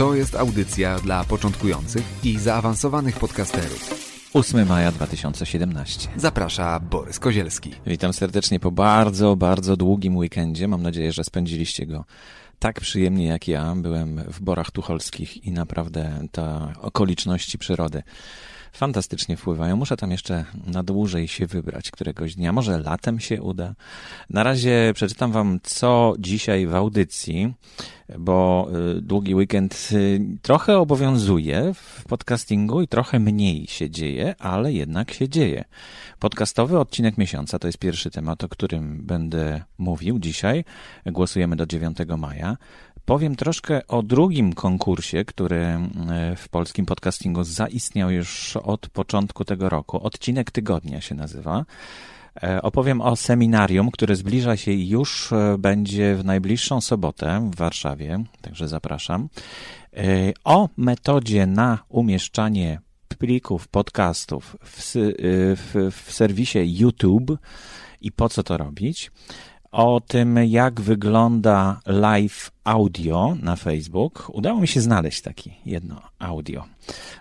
To 0.00 0.14
jest 0.14 0.34
audycja 0.34 0.98
dla 0.98 1.24
początkujących 1.24 2.04
i 2.24 2.38
zaawansowanych 2.38 3.18
podcasterów. 3.18 3.94
8 4.34 4.68
maja 4.68 4.92
2017. 4.92 6.08
Zaprasza 6.16 6.80
Borys 6.80 7.18
Kozielski. 7.18 7.74
Witam 7.86 8.12
serdecznie 8.12 8.60
po 8.60 8.70
bardzo, 8.70 9.36
bardzo 9.36 9.76
długim 9.76 10.16
weekendzie. 10.16 10.68
Mam 10.68 10.82
nadzieję, 10.82 11.12
że 11.12 11.24
spędziliście 11.24 11.86
go 11.86 12.04
tak 12.58 12.80
przyjemnie 12.80 13.26
jak 13.26 13.48
ja. 13.48 13.74
Byłem 13.76 14.24
w 14.32 14.40
Borach 14.40 14.70
Tucholskich 14.70 15.44
i 15.44 15.52
naprawdę 15.52 16.26
te 16.32 16.72
okoliczności 16.80 17.58
przyrody 17.58 18.02
fantastycznie 18.72 19.36
wpływają. 19.36 19.76
Muszę 19.76 19.96
tam 19.96 20.10
jeszcze 20.10 20.44
na 20.66 20.82
dłużej 20.82 21.28
się 21.28 21.46
wybrać 21.46 21.90
któregoś 21.90 22.34
dnia. 22.34 22.52
Może 22.52 22.78
latem 22.78 23.20
się 23.20 23.42
uda. 23.42 23.74
Na 24.30 24.42
razie 24.42 24.92
przeczytam 24.94 25.32
wam, 25.32 25.60
co 25.62 26.14
dzisiaj 26.18 26.66
w 26.66 26.74
audycji, 26.74 27.54
bo 28.18 28.68
y, 28.98 29.00
długi 29.00 29.34
weekend 29.34 29.88
y, 29.92 30.20
trochę 30.42 30.78
obowiązuje 30.78 31.74
w 31.74 32.04
podcastingu 32.04 32.82
i 32.82 32.88
trochę 32.88 33.20
mniej 33.20 33.66
się 33.66 33.90
dzieje, 33.90 34.34
ale 34.38 34.72
jednak 34.72 35.12
się 35.12 35.28
dzieje. 35.28 35.64
Podcastowy 36.18 36.78
odcinek 36.78 37.18
miesiąca 37.18 37.58
to 37.58 37.68
jest 37.68 37.78
pierwszy 37.78 38.10
temat, 38.10 38.44
o 38.44 38.48
którym 38.48 39.06
będę 39.06 39.62
mówił 39.78 40.18
dzisiaj. 40.18 40.64
Głosujemy 41.06 41.56
do 41.56 41.66
9 41.66 41.98
maja. 42.18 42.56
Powiem 43.04 43.36
troszkę 43.36 43.86
o 43.86 44.02
drugim 44.02 44.52
konkursie, 44.52 45.24
który 45.24 45.56
e, 45.56 45.80
w 46.36 46.48
polskim 46.48 46.86
podcastingu 46.86 47.44
zaistniał 47.44 48.10
już 48.10 48.56
od 48.56 48.88
początku 48.88 49.44
tego 49.44 49.68
roku. 49.68 50.02
Odcinek 50.02 50.50
tygodnia 50.50 51.00
się 51.00 51.14
nazywa. 51.14 51.64
E, 52.42 52.62
opowiem 52.62 53.00
o 53.00 53.16
seminarium, 53.16 53.90
które 53.90 54.16
zbliża 54.16 54.56
się 54.56 54.72
i 54.72 54.88
już 54.88 55.32
e, 55.32 55.56
będzie 55.58 56.14
w 56.14 56.24
najbliższą 56.24 56.80
sobotę 56.80 57.50
w 57.52 57.56
Warszawie, 57.56 58.24
także 58.40 58.68
zapraszam. 58.68 59.28
O 60.44 60.68
metodzie 60.76 61.46
na 61.46 61.78
umieszczanie 61.88 62.80
plików 63.18 63.68
podcastów 63.68 64.56
w, 64.64 64.92
w, 65.56 65.90
w 65.92 66.12
serwisie 66.12 66.58
YouTube 66.64 67.38
i 68.00 68.12
po 68.12 68.28
co 68.28 68.42
to 68.42 68.56
robić 68.56 69.10
o 69.72 70.00
tym, 70.00 70.38
jak 70.46 70.80
wygląda 70.80 71.80
live 71.86 72.50
audio 72.64 73.36
na 73.42 73.56
Facebook. 73.56 74.30
Udało 74.32 74.60
mi 74.60 74.68
się 74.68 74.80
znaleźć 74.80 75.20
taki 75.20 75.52
jedno 75.66 76.02
audio 76.18 76.64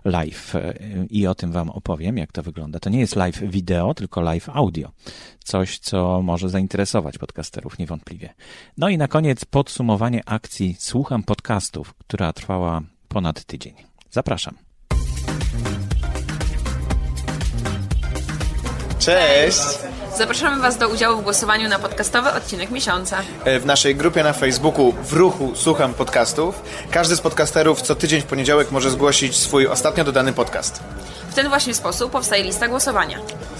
live 0.05 0.55
e, 0.55 0.73
i 1.09 1.27
o 1.27 1.35
tym 1.35 1.51
Wam 1.51 1.69
opowiem, 1.69 2.17
jak 2.17 2.31
to 2.31 2.43
wygląda. 2.43 2.79
To 2.79 2.89
nie 2.89 2.99
jest 2.99 3.15
live 3.15 3.41
wideo, 3.41 3.93
tylko 3.93 4.21
live 4.21 4.49
audio. 4.49 4.91
Coś, 5.43 5.79
co 5.79 6.21
może 6.21 6.49
zainteresować 6.49 7.17
podcasterów 7.17 7.79
niewątpliwie. 7.79 8.33
No 8.77 8.89
i 8.89 8.97
na 8.97 9.07
koniec 9.07 9.45
podsumowanie 9.45 10.21
akcji 10.25 10.75
Słucham 10.79 11.23
Podcastów, 11.23 11.93
która 11.93 12.33
trwała 12.33 12.81
ponad 13.07 13.43
tydzień. 13.43 13.73
Zapraszam. 14.09 14.55
Cześć! 18.99 19.88
Zapraszamy 20.19 20.61
Was 20.61 20.77
do 20.77 20.89
udziału 20.89 21.17
w 21.17 21.23
głosowaniu 21.23 21.69
na 21.69 21.79
podcastowy 21.79 22.31
odcinek 22.31 22.71
miesiąca. 22.71 23.17
E, 23.45 23.59
w 23.59 23.65
naszej 23.65 23.95
grupie 23.95 24.23
na 24.23 24.33
Facebooku 24.33 24.93
w 25.03 25.13
ruchu 25.13 25.51
Słucham 25.55 25.93
Podcastów 25.93 26.61
każdy 26.91 27.15
z 27.15 27.21
podcasterów 27.21 27.81
co 27.81 27.95
tydzień 27.95 28.21
w 28.21 28.25
poniedziałek 28.25 28.71
może 28.71 28.89
zgłosić 28.89 29.37
swój 29.37 29.67
ostatnio 29.67 30.03
dodany 30.03 30.33
podcast. 30.33 30.83
W 31.29 31.33
ten 31.33 31.49
właśnie 31.49 31.73
sposób 31.73 32.11
powstaje 32.11 32.43
lista 32.43 32.67
głosowania. 32.67 33.19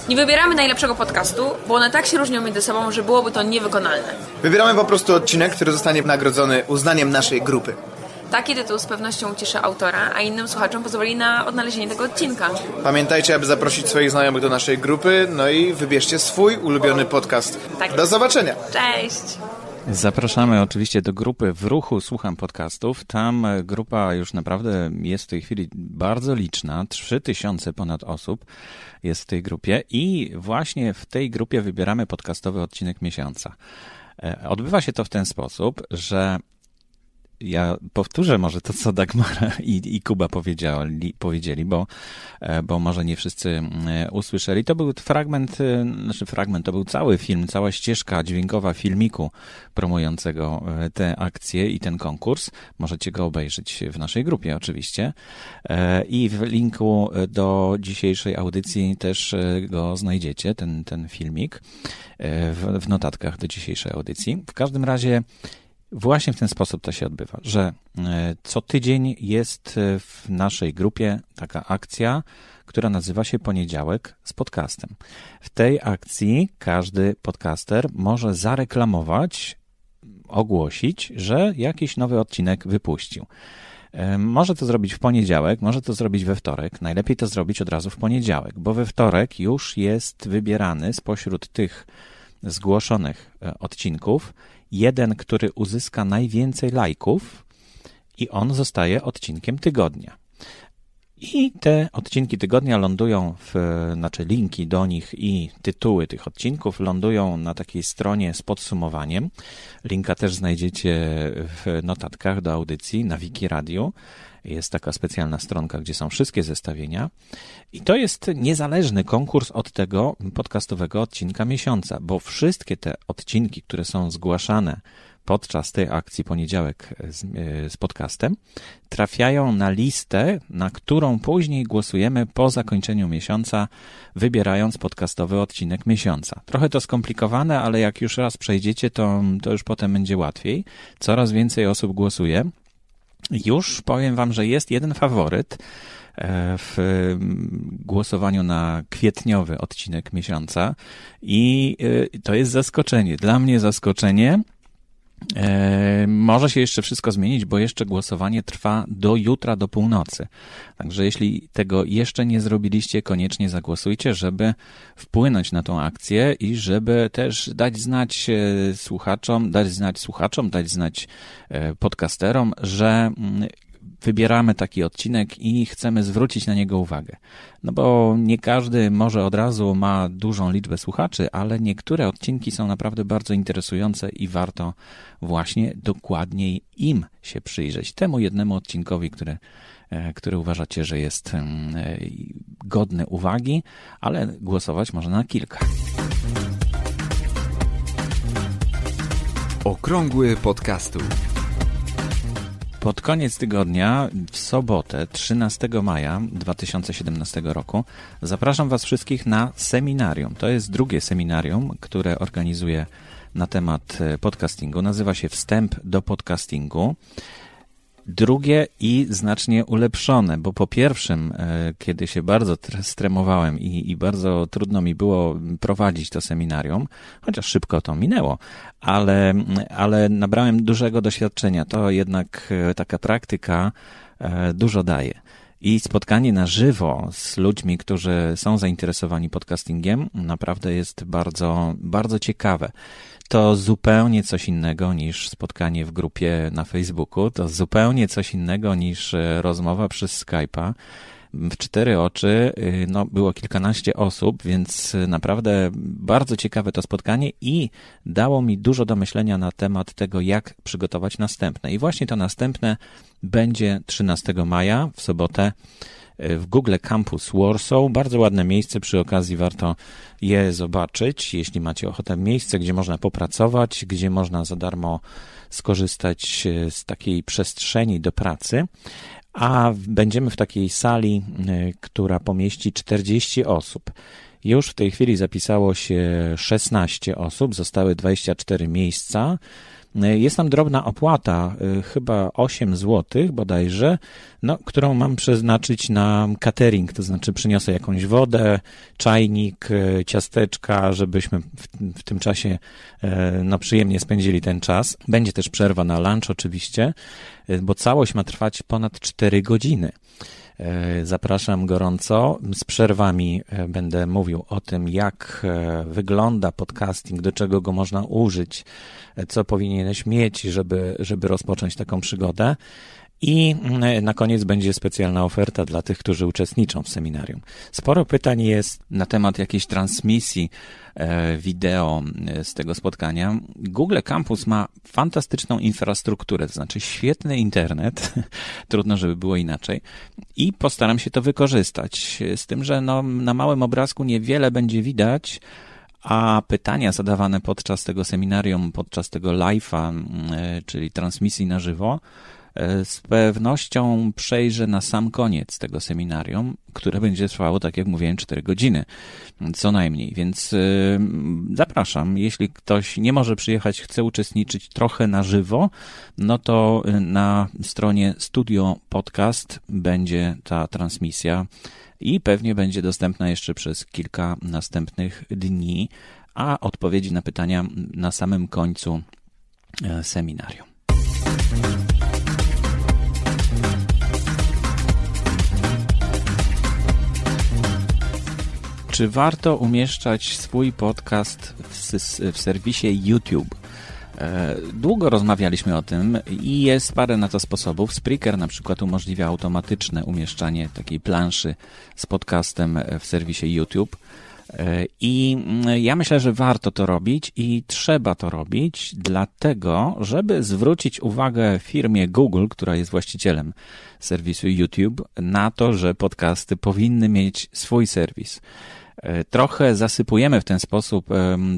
Nie 0.10 0.16
wybieramy 0.16 0.56
najlepszego 0.56 0.96
podcastu, 0.96 1.46
bo 1.68 1.76
one 1.76 1.92
tak 1.92 2.06
się 2.06 2.18
różnią 2.18 2.42
między 2.42 2.62
sobą, 2.62 2.92
że 2.92 3.04
byłoby 3.04 3.32
to 3.32 3.44
niewykonalne. 3.44 4.16
Wybieramy 4.44 4.76
po 4.76 4.86
prostu 4.86 5.16
odcinek, 5.16 5.56
który 5.56 5.72
zostanie 5.72 6.02
nagrodzony 6.02 6.64
uznaniem 6.68 7.10
naszej 7.10 7.42
grupy. 7.42 7.76
Taki 8.32 8.56
tytuł 8.56 8.80
z 8.80 8.86
pewnością 8.86 9.32
ucieszy 9.32 9.60
autora, 9.62 10.12
a 10.16 10.22
innym 10.22 10.48
słuchaczom 10.48 10.84
pozwoli 10.84 11.16
na 11.16 11.46
odnalezienie 11.46 11.88
tego 11.88 12.04
odcinka. 12.04 12.50
Pamiętajcie, 12.84 13.36
aby 13.36 13.46
zaprosić 13.46 13.88
swoich 13.88 14.12
znajomych 14.12 14.42
do 14.42 14.50
naszej 14.50 14.78
grupy, 14.78 15.28
no 15.32 15.50
i 15.50 15.74
wybierzcie 15.74 16.20
swój 16.20 16.58
ulubiony 16.58 17.06
podcast. 17.06 17.60
Tak. 17.80 17.96
Do 17.96 18.06
zobaczenia! 18.06 18.56
Cześć! 18.74 19.38
Zapraszamy 19.92 20.62
oczywiście 20.62 21.02
do 21.02 21.14
grupy 21.14 21.54
w 21.54 21.64
ruchu 21.64 22.02
Słucham 22.02 22.36
Podcastów. 22.36 23.06
Tam 23.06 23.48
grupa 23.64 24.14
już 24.14 24.34
naprawdę 24.34 24.90
jest 25.02 25.24
w 25.24 25.28
tej 25.28 25.42
chwili 25.42 25.70
bardzo 25.76 26.36
liczna. 26.36 26.86
3000 26.90 27.74
ponad 27.74 28.04
osób 28.04 28.46
jest 29.04 29.22
w 29.22 29.26
tej 29.26 29.44
grupie 29.44 29.84
i 29.90 30.32
właśnie 30.36 30.94
w 30.94 31.06
tej 31.06 31.30
grupie 31.30 31.62
wybieramy 31.62 32.08
podcastowy 32.08 32.62
odcinek 32.62 33.02
miesiąca. 33.02 33.56
E, 34.24 34.50
odbywa 34.50 34.82
się 34.82 34.94
to 34.94 35.04
w 35.04 35.10
ten 35.10 35.26
sposób, 35.26 35.82
że 35.92 36.40
ja 37.42 37.78
powtórzę 37.94 38.38
może 38.38 38.62
to, 38.62 38.74
co 38.74 38.94
Dagmara 38.94 39.52
i, 39.64 39.96
i 39.96 40.02
Kuba 40.02 40.28
powiedzieli, 40.30 41.14
powiedzieli 41.20 41.66
bo, 41.66 41.88
e, 42.42 42.64
bo 42.64 42.80
może 42.80 43.06
nie 43.06 43.16
wszyscy 43.16 43.62
e, 43.88 44.12
usłyszeli. 44.12 44.64
To 44.64 44.76
był 44.76 44.94
fragment, 44.94 45.62
e, 45.62 45.86
znaczy 46.04 46.26
fragment, 46.26 46.66
to 46.66 46.72
był 46.72 46.86
cały 46.86 47.18
film, 47.18 47.48
cała 47.48 47.72
ścieżka 47.72 48.24
dźwiękowa 48.24 48.74
filmiku 48.74 49.32
promującego 49.74 50.64
tę 50.94 51.16
akcję 51.16 51.70
i 51.70 51.80
ten 51.80 51.98
konkurs. 51.98 52.52
Możecie 52.80 53.12
go 53.12 53.26
obejrzeć 53.26 53.84
w 53.92 54.00
naszej 54.00 54.24
grupie 54.24 54.56
oczywiście. 54.56 55.14
I 56.10 56.30
w 56.30 56.42
linku 56.42 57.10
do 57.28 57.76
dzisiejszej 57.80 58.36
audycji 58.36 58.98
też 58.98 59.36
go 59.70 59.98
znajdziecie, 59.98 60.56
ten, 60.56 60.84
ten 60.84 61.10
filmik 61.10 61.62
w, 62.20 62.80
w 62.82 62.90
notatkach 62.90 63.38
do 63.38 63.48
dzisiejszej 63.48 63.92
audycji. 63.92 64.44
W 64.48 64.54
każdym 64.54 64.84
razie 64.84 65.24
Właśnie 65.92 66.34
w 66.34 66.40
ten 66.40 66.48
sposób 66.48 66.82
to 66.82 66.92
się 66.92 67.06
odbywa, 67.06 67.40
że 67.42 67.74
e, 67.98 68.36
co 68.44 68.62
tydzień 68.62 69.16
jest 69.20 69.78
e, 69.78 70.00
w 70.00 70.26
naszej 70.30 70.74
grupie 70.74 71.20
taka 71.36 71.66
akcja, 71.66 72.24
która 72.66 72.90
nazywa 72.90 73.24
się 73.24 73.40
Poniedziałek 73.40 74.16
z 74.24 74.34
podcastem. 74.34 74.90
W 75.42 75.50
tej 75.50 75.80
akcji 75.84 76.50
każdy 76.60 77.16
podcaster 77.22 77.88
może 77.94 78.36
zareklamować, 78.36 79.58
ogłosić, 80.28 81.14
że 81.16 81.54
jakiś 81.58 81.98
nowy 81.98 82.20
odcinek 82.20 82.68
wypuścił. 82.68 83.26
E, 83.92 84.18
może 84.18 84.56
to 84.56 84.66
zrobić 84.66 84.94
w 84.94 85.00
poniedziałek, 85.00 85.62
może 85.62 85.82
to 85.82 85.94
zrobić 85.94 86.26
we 86.26 86.36
wtorek. 86.36 86.82
Najlepiej 86.82 87.16
to 87.16 87.28
zrobić 87.28 87.62
od 87.62 87.70
razu 87.70 87.90
w 87.90 87.98
poniedziałek, 87.98 88.60
bo 88.60 88.74
we 88.74 88.86
wtorek 88.86 89.40
już 89.40 89.78
jest 89.78 90.28
wybierany 90.28 90.94
spośród 90.94 91.48
tych 91.48 91.88
zgłoszonych 92.44 93.38
odcinków 93.60 94.34
jeden, 94.72 95.16
który 95.16 95.52
uzyska 95.56 96.06
najwięcej 96.06 96.72
lajków 96.72 97.46
i 98.18 98.30
on 98.30 98.54
zostaje 98.54 99.04
odcinkiem 99.04 99.60
tygodnia. 99.60 100.18
I 101.22 101.52
te 101.52 101.90
odcinki 101.94 102.38
tygodnia 102.38 102.78
lądują 102.78 103.36
w, 103.40 103.54
znaczy 103.94 104.26
linki 104.26 104.68
do 104.68 104.86
nich 104.86 105.14
i 105.18 105.52
tytuły 105.62 106.08
tych 106.08 106.28
odcinków 106.28 106.80
lądują 106.80 107.38
na 107.38 107.54
takiej 107.54 107.84
stronie 107.84 108.34
z 108.34 108.42
podsumowaniem. 108.42 109.30
Linka 109.84 110.16
też 110.16 110.34
znajdziecie 110.36 110.96
w 111.36 111.80
notatkach 111.84 112.42
do 112.42 112.54
audycji 112.54 113.06
na 113.06 113.18
Wiki 113.18 113.48
Radio. 113.48 113.92
Jest 114.44 114.72
taka 114.72 114.92
specjalna 114.92 115.40
stronka, 115.40 115.80
gdzie 115.80 115.94
są 115.94 116.10
wszystkie 116.10 116.44
zestawienia. 116.44 117.10
I 117.74 117.82
to 117.82 117.96
jest 117.96 118.32
niezależny 118.36 119.04
konkurs 119.04 119.52
od 119.52 119.72
tego 119.72 120.16
podcastowego 120.34 121.02
odcinka 121.02 121.46
miesiąca, 121.46 121.98
bo 122.02 122.20
wszystkie 122.20 122.78
te 122.78 122.94
odcinki, 123.08 123.62
które 123.62 123.86
są 123.86 124.12
zgłaszane 124.12 124.82
podczas 125.30 125.72
tej 125.72 125.88
akcji 125.90 126.24
poniedziałek 126.24 126.96
z, 127.10 127.26
z, 127.74 127.78
podcastem, 127.78 128.36
trafiają 128.90 129.52
na 129.52 129.70
listę, 129.70 130.40
na 130.50 130.70
którą 130.70 131.20
później 131.20 131.64
głosujemy 131.64 132.26
po 132.26 132.50
zakończeniu 132.50 133.08
miesiąca, 133.08 133.68
wybierając 134.16 134.78
podcastowy 134.78 135.40
odcinek 135.40 135.86
miesiąca. 135.86 136.42
Trochę 136.46 136.70
to 136.70 136.82
skomplikowane, 136.82 137.60
ale 137.62 137.80
jak 137.80 138.02
już 138.02 138.18
raz 138.18 138.38
przejdziecie, 138.38 138.90
to, 138.90 139.24
to 139.42 139.52
już 139.52 139.64
potem 139.64 139.94
będzie 139.94 140.18
łatwiej. 140.18 140.66
Coraz 141.00 141.32
więcej 141.32 141.68
osób 141.68 141.94
głosuje. 141.94 142.50
Już 143.46 143.82
powiem 143.82 144.16
Wam, 144.16 144.34
że 144.34 144.48
jest 144.48 144.72
jeden 144.72 144.94
faworyt 144.94 145.58
e, 146.18 146.58
w 146.58 146.78
głosowaniu 147.86 148.44
na 148.44 148.84
kwietniowy 148.90 149.58
odcinek 149.58 150.14
miesiąca 150.14 150.76
i 151.22 151.78
e, 152.14 152.20
to 152.20 152.34
jest 152.34 152.52
zaskoczenie. 152.52 153.18
Dla 153.18 153.40
mnie 153.40 153.60
zaskoczenie, 153.60 154.40
może 156.08 156.50
się 156.50 156.60
jeszcze 156.60 156.82
wszystko 156.82 157.12
zmienić, 157.12 157.46
bo 157.46 157.60
jeszcze 157.60 157.86
głosowanie 157.86 158.44
trwa 158.44 158.86
do 158.88 159.16
jutra, 159.16 159.56
do 159.56 159.68
północy. 159.68 160.28
Także 160.78 161.06
jeśli 161.06 161.50
tego 161.54 161.84
jeszcze 161.86 162.26
nie 162.26 162.42
zrobiliście, 162.42 163.02
koniecznie 163.02 163.50
zagłosujcie, 163.50 164.14
żeby 164.14 164.54
wpłynąć 164.96 165.52
na 165.52 165.64
tą 165.64 165.82
akcję 165.82 166.36
i 166.40 166.56
żeby 166.56 167.10
też 167.12 167.50
dać 167.56 167.80
znać 167.80 168.30
e, 168.30 168.74
słuchaczom, 168.76 169.52
dać 169.52 169.72
znać 169.72 170.00
słuchaczom, 170.00 170.50
dać 170.50 170.70
znać 170.70 171.08
e, 171.50 171.76
podcasterom, 171.76 172.54
że 172.62 173.12
mm, 173.18 173.50
wybieramy 174.02 174.56
taki 174.56 174.84
odcinek 174.84 175.40
i 175.40 175.66
chcemy 175.66 176.04
zwrócić 176.04 176.48
na 176.48 176.54
niego 176.54 176.80
uwagę. 176.80 177.16
No 177.64 177.72
bo 177.72 178.16
nie 178.20 178.38
każdy 178.38 178.92
może 178.92 179.26
od 179.26 179.36
razu 179.36 179.76
ma 179.76 180.10
dużą 180.10 180.52
liczbę 180.52 180.78
słuchaczy, 180.78 181.32
ale 181.32 181.60
niektóre 181.60 182.08
odcinki 182.08 182.52
są 182.52 182.68
naprawdę 182.68 183.06
bardzo 183.06 183.34
interesujące 183.34 184.10
i 184.10 184.28
warto 184.28 184.74
właśnie 185.22 185.74
dokładniej 185.84 186.62
im 186.78 187.06
się 187.22 187.42
przyjrzeć. 187.42 187.94
Temu 187.94 188.20
jednemu 188.20 188.56
odcinkowi, 188.56 189.12
który, 189.12 189.38
e, 189.90 190.14
który 190.14 190.38
uważacie, 190.38 190.86
że 190.86 191.00
jest 191.00 191.34
e, 191.34 191.98
godny 192.66 193.06
uwagi, 193.06 193.64
ale 194.02 194.28
głosować 194.28 194.94
można 194.94 195.12
na 195.12 195.24
kilka. 195.24 195.60
Okrągły 199.64 200.36
podcastu. 200.36 201.00
Pod 202.80 203.02
koniec 203.02 203.38
tygodnia, 203.38 204.10
w 204.32 204.38
sobotę, 204.38 205.08
13 205.08 205.70
maja 205.84 206.22
2017 206.32 207.42
roku, 207.44 207.84
zapraszam 208.22 208.70
Was 208.70 208.86
wszystkich 208.86 209.26
na 209.26 209.52
seminarium. 209.56 210.36
To 210.36 210.50
jest 210.50 210.72
drugie 210.72 211.02
seminarium, 211.02 211.78
które 211.80 212.20
organizuję 212.20 212.86
na 213.36 213.48
temat 213.48 213.98
e, 214.02 214.18
podcastingu. 214.18 214.82
Nazywa 214.82 215.14
się 215.14 215.30
Wstęp 215.30 215.76
do 215.84 216.02
podcastingu. 216.02 216.96
Drugie 218.10 218.68
i 218.80 219.08
znacznie 219.10 219.66
ulepszone, 219.66 220.38
bo 220.38 220.54
po 220.54 220.68
pierwszym, 220.68 221.34
e, 221.38 221.74
kiedy 221.78 222.08
się 222.08 222.24
bardzo 222.24 222.58
stremowałem 222.82 223.60
i, 223.60 223.92
i, 223.92 223.98
bardzo 223.98 224.48
trudno 224.48 224.82
mi 224.82 224.96
było 224.96 225.40
prowadzić 225.60 226.10
to 226.10 226.22
seminarium, 226.22 226.88
chociaż 227.22 227.46
szybko 227.46 227.82
to 227.82 227.96
minęło, 227.96 228.38
ale, 228.82 229.34
ale 229.70 230.10
nabrałem 230.10 230.64
dużego 230.64 231.02
doświadczenia. 231.02 231.66
To 231.66 231.90
jednak 231.90 232.54
e, 232.70 232.74
taka 232.74 233.00
praktyka 233.00 233.72
e, 234.20 234.54
dużo 234.54 234.84
daje. 234.84 235.22
I 235.62 235.80
spotkanie 235.80 236.34
na 236.34 236.48
żywo 236.48 237.10
z 237.12 237.38
ludźmi, 237.38 237.78
którzy 237.78 238.34
są 238.36 238.58
zainteresowani 238.58 239.30
podcastingiem, 239.30 240.10
naprawdę 240.14 240.74
jest 240.74 241.04
bardzo, 241.04 241.74
bardzo 241.78 242.20
ciekawe 242.20 242.72
to 243.30 243.56
zupełnie 243.56 244.24
coś 244.24 244.48
innego 244.48 244.94
niż 244.94 245.30
spotkanie 245.30 245.86
w 245.86 245.92
grupie 245.92 246.50
na 246.54 246.66
Facebooku, 246.66 247.32
to 247.32 247.48
zupełnie 247.48 248.08
coś 248.08 248.34
innego 248.34 248.76
niż 248.76 249.14
e, 249.14 249.42
rozmowa 249.42 249.90
przez 249.90 250.26
Skype'a. 250.26 250.74
W 251.34 251.58
cztery 251.58 252.00
oczy 252.00 252.54
y, 252.58 252.86
no, 252.90 253.06
było 253.06 253.34
kilkanaście 253.34 253.94
osób, 253.94 254.44
więc 254.44 254.96
e, 254.96 255.08
naprawdę 255.08 255.70
bardzo 255.76 256.38
ciekawe 256.38 256.72
to 256.72 256.82
spotkanie 256.82 257.32
i 257.42 257.70
dało 258.06 258.42
mi 258.42 258.58
dużo 258.58 258.86
do 258.86 258.96
myślenia 258.96 259.38
na 259.38 259.52
temat 259.52 259.94
tego, 259.94 260.22
jak 260.22 260.54
przygotować 260.64 261.18
następne. 261.18 261.72
I 261.74 261.78
właśnie 261.78 262.08
to 262.08 262.16
następne 262.16 262.78
będzie 263.24 263.82
13 263.86 264.34
maja 264.46 264.90
w 264.96 265.02
sobotę 265.02 265.52
w 266.20 266.46
Google 266.46 266.76
Campus 266.82 267.32
Warsaw. 267.34 267.92
Bardzo 267.92 268.20
ładne 268.20 268.44
miejsce, 268.44 268.80
przy 268.80 269.00
okazji 269.00 269.38
warto 269.38 269.76
je 270.22 270.54
zobaczyć, 270.54 271.34
jeśli 271.34 271.62
macie 271.62 271.90
ochotę. 271.90 272.18
Miejsce, 272.18 272.60
gdzie 272.60 272.74
można 272.74 272.98
popracować, 272.98 273.86
gdzie 273.88 274.10
można 274.10 274.46
za 274.46 274.56
darmo 274.56 275.00
skorzystać 275.50 276.48
e, 276.48 276.72
z 276.72 276.86
takiej 276.86 277.24
przestrzeni 277.24 278.00
do 278.00 278.12
pracy. 278.12 278.66
A 279.34 279.74
będziemy 279.88 280.30
w 280.30 280.36
takiej 280.36 280.70
sali, 280.70 281.24
e, 281.48 281.72
która 281.80 282.20
pomieści 282.20 282.74
40 282.74 283.46
osób. 283.46 283.92
Już 284.44 284.70
w 284.70 284.74
tej 284.74 284.92
chwili 284.92 285.16
zapisało 285.16 285.74
się 285.74 286.34
16 286.38 287.16
osób, 287.16 287.56
zostały 287.56 287.96
24 287.96 288.68
miejsca. 288.68 289.38
Jest 289.96 290.38
tam 290.38 290.50
drobna 290.50 290.86
opłata, 290.86 291.56
y, 291.80 291.82
chyba 291.82 292.32
8 292.34 292.76
zł 292.76 293.04
bodajże, 293.34 293.98
no, 294.44 294.58
którą 294.66 294.94
mam 294.94 295.16
przeznaczyć 295.16 295.90
na 295.90 296.28
catering, 296.40 296.94
to 296.94 297.04
znaczy 297.04 297.34
przyniosę 297.34 297.72
jakąś 297.72 298.06
wodę, 298.06 298.60
czajnik, 298.98 299.72
y, 299.72 300.04
ciasteczka, 300.06 300.92
żebyśmy 300.94 301.40
w, 301.40 301.68
w 302.00 302.04
tym 302.04 302.20
czasie 302.20 302.60
y, 303.04 303.08
no, 303.44 303.60
przyjemnie 303.60 304.00
spędzili 304.00 304.42
ten 304.42 304.60
czas. 304.60 304.98
Będzie 305.08 305.34
też 305.34 305.50
przerwa 305.50 305.84
na 305.84 306.00
lunch 306.00 306.30
oczywiście, 306.30 306.94
bo 307.62 307.76
całość 307.76 308.14
ma 308.14 308.24
trwać 308.24 308.64
ponad 308.64 309.00
4 309.00 309.42
godziny. 309.42 309.92
E, 310.60 311.06
zapraszam 311.06 311.66
gorąco. 311.66 312.40
Z 312.54 312.64
przerwami 312.64 313.42
e, 313.50 313.68
będę 313.68 314.08
mówił 314.08 314.46
o 314.50 314.62
tym, 314.62 314.90
jak 314.90 315.42
e, 315.44 315.84
wygląda 315.84 316.52
podcasting, 316.52 317.22
do 317.22 317.32
czego 317.32 317.62
go 317.62 317.72
można 317.72 318.04
użyć, 318.04 318.66
co 319.28 319.46
powinieneś 319.46 320.06
mieć, 320.06 320.42
żeby, 320.42 320.96
żeby 321.00 321.28
rozpocząć 321.28 321.76
taką 321.76 322.02
przygodę. 322.02 322.56
I 323.22 323.56
mm, 323.64 324.04
na 324.04 324.14
koniec 324.14 324.44
będzie 324.44 324.74
specjalna 324.74 325.26
oferta 325.26 325.66
dla 325.66 325.82
tych, 325.82 325.98
którzy 325.98 326.26
uczestniczą 326.26 326.84
w 326.84 326.90
seminarium. 326.90 327.42
Sporo 327.72 328.06
pytań 328.06 328.42
jest 328.42 328.84
na 328.92 329.06
temat 329.06 329.40
jakiejś 329.40 329.66
transmisji 329.66 330.50
e, 330.96 331.38
wideo 331.38 332.04
e, 332.28 332.44
z 332.44 332.54
tego 332.54 332.76
spotkania. 332.76 333.40
Google 333.56 333.98
Campus 334.04 334.48
ma 334.48 334.68
fantastyczną 334.88 335.60
infrastrukturę, 335.60 336.48
to 336.48 336.54
znaczy 336.54 336.80
świetny 336.80 337.38
internet, 337.38 338.14
trudno, 338.68 338.98
żeby 338.98 339.16
było 339.16 339.36
inaczej, 339.36 339.82
i 340.36 340.54
postaram 340.54 341.00
się 341.00 341.12
to 341.12 341.22
wykorzystać. 341.22 342.24
Z 342.36 342.48
tym, 342.48 342.64
że 342.64 342.82
no, 342.82 343.04
na 343.04 343.34
małym 343.34 343.64
obrazku 343.64 344.04
niewiele 344.04 344.52
będzie 344.52 344.82
widać, 344.82 345.42
a 346.04 346.42
pytania 346.48 346.92
zadawane 346.92 347.42
podczas 347.42 347.84
tego 347.84 348.04
seminarium, 348.04 348.72
podczas 348.72 349.10
tego 349.10 349.32
live'a, 349.32 350.04
e, 350.34 350.62
czyli 350.66 350.92
transmisji 350.92 351.46
na 351.46 351.60
żywo, 351.60 352.00
z 352.84 353.02
pewnością 353.02 354.12
przejrzę 354.16 354.68
na 354.68 354.82
sam 354.82 355.12
koniec 355.12 355.60
tego 355.60 355.80
seminarium, 355.80 356.58
które 356.74 357.02
będzie 357.02 357.30
trwało, 357.30 357.60
tak 357.60 357.78
jak 357.78 357.88
mówiłem, 357.88 358.18
4 358.18 358.42
godziny, 358.42 358.86
co 359.54 359.72
najmniej. 359.72 360.14
Więc 360.16 360.54
e, 360.54 360.58
zapraszam, 361.54 362.18
jeśli 362.18 362.50
ktoś 362.50 362.98
nie 362.98 363.14
może 363.14 363.36
przyjechać, 363.36 363.82
chce 363.82 364.04
uczestniczyć 364.04 364.70
trochę 364.70 365.08
na 365.08 365.24
żywo, 365.24 365.70
no 366.18 366.38
to 366.38 366.84
e, 366.86 367.00
na 367.00 367.48
stronie 367.62 368.16
Studio 368.18 368.80
Podcast 368.90 369.60
będzie 369.70 370.38
ta 370.44 370.68
transmisja 370.68 371.46
i 372.00 372.22
pewnie 372.22 372.56
będzie 372.56 372.82
dostępna 372.82 373.30
jeszcze 373.30 373.54
przez 373.54 373.86
kilka 373.86 374.38
następnych 374.42 375.24
dni, 375.32 375.90
a 376.34 376.60
odpowiedzi 376.60 377.14
na 377.14 377.22
pytania 377.22 377.66
na 377.94 378.12
samym 378.12 378.48
końcu 378.48 379.02
seminarium. 380.02 380.70
Czy 389.00 389.08
warto 389.08 389.58
umieszczać 389.58 390.38
swój 390.38 390.72
podcast 390.72 391.54
w, 391.70 391.94
w 392.34 392.38
serwisie 392.38 393.02
YouTube? 393.04 393.56
E, 394.18 394.56
długo 394.74 395.10
rozmawialiśmy 395.10 395.78
o 395.78 395.82
tym 395.82 396.18
i 396.42 396.62
jest 396.62 396.94
parę 396.94 397.18
na 397.18 397.28
to 397.28 397.40
sposobów. 397.40 397.94
Spreaker 397.94 398.38
na 398.38 398.48
przykład 398.48 398.82
umożliwia 398.82 399.28
automatyczne 399.28 400.06
umieszczanie 400.06 400.70
takiej 400.74 401.00
planszy 401.00 401.56
z 401.96 402.06
podcastem 402.06 402.80
w 403.00 403.06
serwisie 403.06 403.54
YouTube. 403.54 403.98
E, 404.54 404.86
I 405.02 405.38
mm, 405.46 405.80
ja 405.80 405.96
myślę, 405.96 406.20
że 406.20 406.34
warto 406.34 406.72
to 406.72 406.86
robić 406.86 407.32
i 407.36 407.64
trzeba 407.68 408.16
to 408.16 408.30
robić, 408.30 408.96
dlatego, 408.96 409.98
żeby 410.00 410.44
zwrócić 410.44 411.02
uwagę 411.02 411.60
firmie 411.60 412.08
Google, 412.08 412.48
która 412.50 412.76
jest 412.76 412.92
właścicielem 412.92 413.54
serwisu 414.00 414.48
YouTube, 414.48 415.08
na 415.18 415.52
to, 415.52 415.74
że 415.74 415.96
podcasty 415.96 416.58
powinny 416.58 417.10
mieć 417.10 417.50
swój 417.54 417.88
serwis. 417.88 418.42
E, 419.04 419.24
trochę 419.24 419.76
zasypujemy 419.76 420.42
w 420.42 420.44
ten 420.44 420.60
sposób 420.60 421.06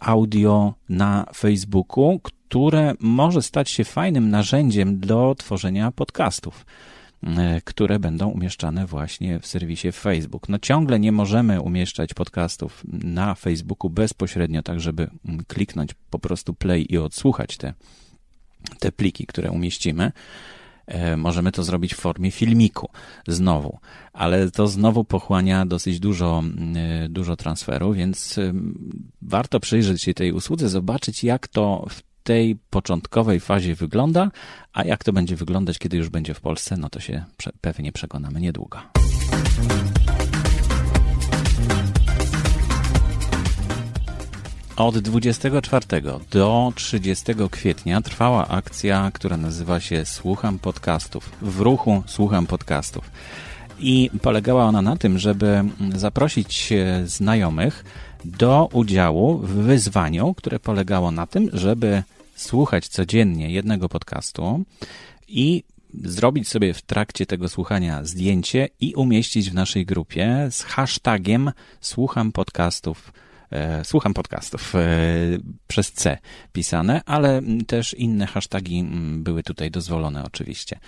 audio 0.00 0.74
na 0.88 1.26
Facebooku, 1.34 2.20
które 2.22 2.94
może 3.00 3.42
stać 3.42 3.70
się 3.70 3.84
fajnym 3.84 4.30
narzędziem 4.30 5.00
do 5.00 5.34
tworzenia 5.38 5.92
podcastów 5.92 6.66
e, 7.22 7.60
które 7.64 7.98
będą 7.98 8.28
umieszczane 8.28 8.86
właśnie 8.86 9.40
w 9.40 9.46
serwisie 9.46 9.92
Facebook. 9.92 10.48
No 10.48 10.58
ciągle 10.58 11.00
nie 11.00 11.12
możemy 11.12 11.60
umieszczać 11.60 12.14
podcastów 12.14 12.82
na 12.92 13.34
Facebooku 13.34 13.90
bezpośrednio, 13.90 14.62
tak 14.62 14.80
żeby 14.80 15.10
kliknąć 15.46 15.94
po 16.10 16.18
prostu 16.18 16.54
play 16.54 16.92
i 16.92 16.98
odsłuchać 16.98 17.56
te, 17.56 17.74
te 18.78 18.92
pliki, 18.92 19.26
które 19.26 19.50
umieścimy. 19.50 20.12
E, 20.90 21.16
możemy 21.16 21.52
to 21.52 21.62
zrobić 21.62 21.94
w 21.94 22.00
formie 22.00 22.30
filmiku 22.30 22.88
znowu, 23.28 23.78
ale 24.12 24.50
to 24.50 24.68
znowu 24.68 25.04
pochłania 25.04 25.66
dosyć 25.66 26.00
dużo, 26.00 26.42
e, 26.76 27.08
dużo 27.08 27.36
transferu, 27.36 27.92
więc 27.92 28.40
warto 29.22 29.60
przyjrzeć 29.60 30.02
się 30.02 30.14
tej 30.14 30.32
usłudze, 30.32 30.68
zobaczyć 30.68 31.24
jak 31.24 31.48
to 31.48 31.86
w 31.88 32.02
tej 32.22 32.56
początkowej 32.70 33.40
fazie 33.40 33.74
wygląda, 33.74 34.30
a 34.72 34.84
jak 34.84 35.04
to 35.04 35.12
będzie 35.12 35.36
wyglądać, 35.36 35.78
kiedy 35.78 35.96
już 35.96 36.08
będzie 36.08 36.34
w 36.34 36.40
Polsce, 36.40 36.76
no 36.76 36.90
to 36.90 37.00
się 37.00 37.24
pewnie 37.60 37.92
przekonamy 37.92 38.40
niedługo. 38.40 38.78
Od 44.80 44.98
24 44.98 45.86
do 46.30 46.72
30 46.74 47.24
kwietnia 47.50 48.02
trwała 48.02 48.48
akcja, 48.48 49.10
która 49.14 49.36
nazywa 49.36 49.80
się 49.80 50.04
Słucham 50.04 50.58
Podcastów. 50.58 51.30
W 51.42 51.60
ruchu 51.60 52.02
Słucham 52.06 52.46
Podcastów. 52.46 53.10
I 53.78 54.10
polegała 54.22 54.64
ona 54.64 54.82
na 54.82 54.96
tym, 54.96 55.18
żeby 55.18 55.64
zaprosić 55.94 56.72
znajomych 57.04 57.84
do 58.24 58.68
udziału 58.72 59.38
w 59.38 59.50
wyzwaniu, 59.50 60.34
które 60.34 60.58
polegało 60.58 61.10
na 61.10 61.26
tym, 61.26 61.50
żeby 61.52 62.02
słuchać 62.36 62.88
codziennie 62.88 63.50
jednego 63.50 63.88
podcastu 63.88 64.64
i 65.28 65.62
zrobić 66.04 66.48
sobie 66.48 66.74
w 66.74 66.82
trakcie 66.82 67.26
tego 67.26 67.48
słuchania 67.48 68.04
zdjęcie 68.04 68.68
i 68.80 68.94
umieścić 68.94 69.50
w 69.50 69.54
naszej 69.54 69.86
grupie 69.86 70.48
z 70.50 70.62
hashtagiem 70.62 71.52
słucham 71.80 72.32
podcastów. 72.32 73.12
E, 73.52 73.84
słucham 73.84 74.14
podcastów 74.14 74.74
e, 74.74 74.78
przez 75.66 75.92
C 75.92 76.18
pisane, 76.52 77.00
ale 77.06 77.42
też 77.66 77.94
inne 77.94 78.26
hasztagi 78.26 78.84
były 79.16 79.42
tutaj 79.42 79.70
dozwolone 79.70 80.24
oczywiście. 80.24 80.78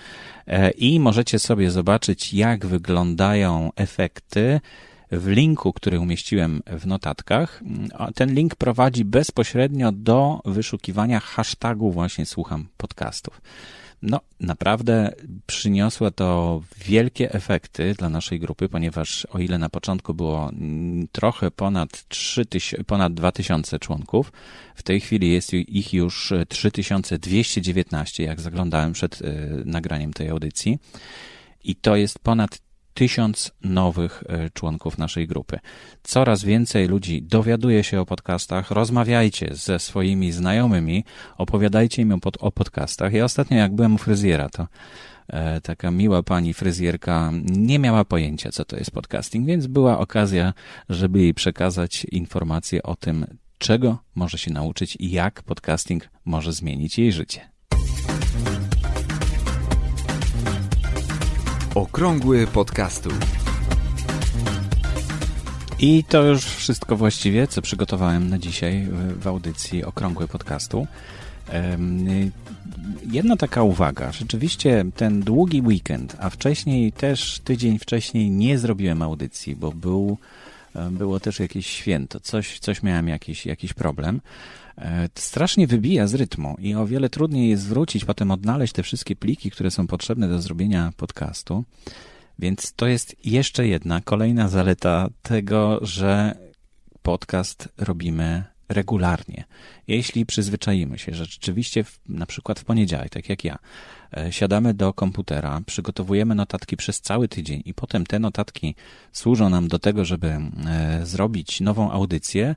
E, 0.47 0.71
I 0.71 1.01
możecie 1.01 1.39
sobie 1.39 1.71
zobaczyć, 1.71 2.35
jak 2.35 2.67
wyglądają 2.67 3.71
efekty 3.77 4.61
w 5.13 5.29
linku, 5.29 5.73
który 5.73 6.01
umieściłem 6.01 6.63
w 6.67 6.87
notatkach. 6.87 7.63
Ten 8.15 8.35
link 8.35 8.55
prowadzi 8.55 9.05
bezpośrednio 9.05 9.93
do 9.93 10.41
wyszukiwania 10.45 11.21
hashtagu 11.21 11.91
właśnie 11.91 12.27
słucham 12.27 12.69
podcastów. 12.77 13.41
No, 14.03 14.21
naprawdę 14.41 15.13
przyniosło 15.47 16.11
to 16.11 16.63
wielkie 16.87 17.33
efekty 17.33 17.95
dla 17.99 18.09
naszej 18.09 18.41
grupy, 18.41 18.69
ponieważ 18.69 19.27
o 19.31 19.39
ile 19.39 19.59
na 19.59 19.69
początku 19.69 20.15
było 20.15 20.51
trochę 21.13 21.51
ponad 21.51 22.09
3000, 22.09 22.85
ponad 22.85 23.15
2000 23.15 23.79
członków, 23.79 24.33
w 24.75 24.83
tej 24.83 25.01
chwili 25.01 25.33
jest 25.33 25.55
ich 25.55 25.95
już 25.95 26.33
3219, 26.49 28.25
jak 28.25 28.41
zaglądałem 28.41 28.93
przed 28.93 29.23
e, 29.23 29.35
nagraniem 29.65 30.13
tej 30.13 30.29
audycji. 30.29 30.79
I 31.65 31.77
to 31.77 31.97
jest 31.97 32.19
ponad 32.19 32.59
tysiąc 32.95 33.53
nowych 33.65 34.25
e, 34.29 34.51
członków 34.51 34.99
naszej 34.99 35.27
grupy. 35.27 35.59
Coraz 36.03 36.45
więcej 36.45 36.89
ludzi 36.89 37.23
dowiaduje 37.23 37.85
się 37.85 38.01
o 38.01 38.07
podcastach, 38.07 38.71
rozmawiajcie 38.71 39.49
ze 39.53 39.79
swoimi 39.79 40.33
znajomymi, 40.33 41.05
opowiadajcie 41.39 42.03
im 42.03 42.13
o, 42.13 42.19
pod, 42.19 42.37
o 42.41 42.53
podcastach. 42.53 43.13
Ja 43.13 43.25
ostatnio 43.25 43.57
jak 43.57 43.75
byłem 43.75 43.95
u 43.95 43.99
fryzjera, 43.99 44.49
to 44.49 44.67
e, 45.29 45.61
taka 45.61 45.91
miła 45.91 46.23
pani 46.23 46.55
fryzjerka 46.55 47.33
nie 47.45 47.79
miała 47.79 48.05
pojęcia, 48.05 48.51
co 48.53 48.65
to 48.65 48.77
jest 48.77 48.91
podcasting, 48.91 49.47
więc 49.47 49.67
była 49.67 49.99
okazja, 49.99 50.53
żeby 50.89 51.21
jej 51.21 51.35
przekazać 51.35 52.05
informacje 52.05 52.83
o 52.83 52.97
tym, 52.97 53.27
czego 53.59 53.99
może 54.15 54.39
się 54.39 54.53
nauczyć 54.53 54.97
i 55.01 55.11
jak 55.11 55.43
podcasting 55.43 56.09
może 56.25 56.53
zmienić 56.53 56.99
jej 56.99 57.13
życie. 57.13 57.53
Okrągły 61.75 62.47
podcastu. 62.47 63.11
I 65.79 66.05
to 66.05 66.23
już 66.23 66.45
wszystko 66.45 66.97
właściwie, 66.97 67.47
co 67.47 67.63
przygotowałem 67.63 68.31
na 68.31 68.39
dzisiaj 68.39 68.89
w 69.21 69.27
audycji 69.27 69.85
Okrągły 69.85 70.29
podcastu. 70.29 70.87
Jedna 73.11 73.37
taka 73.37 73.63
uwaga. 73.63 74.13
Rzeczywiście 74.13 74.85
ten 74.97 75.21
długi 75.21 75.63
weekend, 75.63 76.17
a 76.21 76.31
wcześniej 76.31 76.93
też 76.93 77.41
tydzień 77.45 77.79
wcześniej 77.79 78.31
nie 78.31 78.59
zrobiłem 78.59 79.03
audycji, 79.03 79.57
bo 79.57 79.73
był, 79.73 80.19
było 80.91 81.21
też 81.21 81.41
jakieś 81.41 81.67
święto, 81.67 82.21
coś, 82.21 82.59
coś 82.59 82.83
miałem 82.83 83.09
jakiś, 83.09 83.47
jakiś 83.47 83.73
problem. 83.73 84.21
E, 84.79 85.09
strasznie 85.15 85.67
wybija 85.67 86.07
z 86.07 86.15
rytmu 86.15 86.57
i 86.59 86.75
o 86.75 86.87
wiele 86.87 87.09
trudniej 87.09 87.51
jest 87.51 87.69
wrócić, 87.69 88.05
potem 88.05 88.31
odnaleźć 88.31 88.73
te 88.73 88.83
wszystkie 88.83 89.17
pliki, 89.17 89.51
które 89.51 89.71
są 89.71 89.87
potrzebne 89.87 90.29
do 90.29 90.43
zrobienia 90.43 90.93
podcastu. 90.97 91.65
Więc 92.39 92.73
to 92.73 92.87
jest 92.87 93.17
jeszcze 93.25 93.67
jedna, 93.67 94.01
kolejna 94.01 94.49
zaleta 94.49 95.09
tego, 95.23 95.79
że 95.83 96.37
podcast 97.03 97.69
robimy 97.79 98.45
regularnie. 98.69 99.45
Jeśli 99.89 100.27
przyzwyczaimy 100.27 100.99
się, 100.99 101.15
że 101.15 101.25
rzeczywiście 101.25 101.85
w, 101.85 102.01
na 102.09 102.27
przykład 102.27 102.61
w 102.61 102.65
poniedziałek, 102.65 103.11
tak 103.11 103.29
jak 103.29 103.45
ja, 103.45 103.59
siadamy 104.31 104.75
do 104.75 104.93
komputera, 104.93 105.61
przygotowujemy 105.67 106.35
notatki 106.35 106.77
przez 106.77 107.01
cały 107.01 107.29
tydzień 107.29 107.63
i 107.65 107.75
potem 107.75 108.07
te 108.07 108.19
notatki 108.19 108.75
służą 109.13 109.49
nam 109.49 109.69
do 109.69 109.79
tego, 109.79 110.05
żeby 110.05 110.29
e, 110.29 111.01
zrobić 111.07 111.61
nową 111.61 111.91
audycję, 111.91 112.55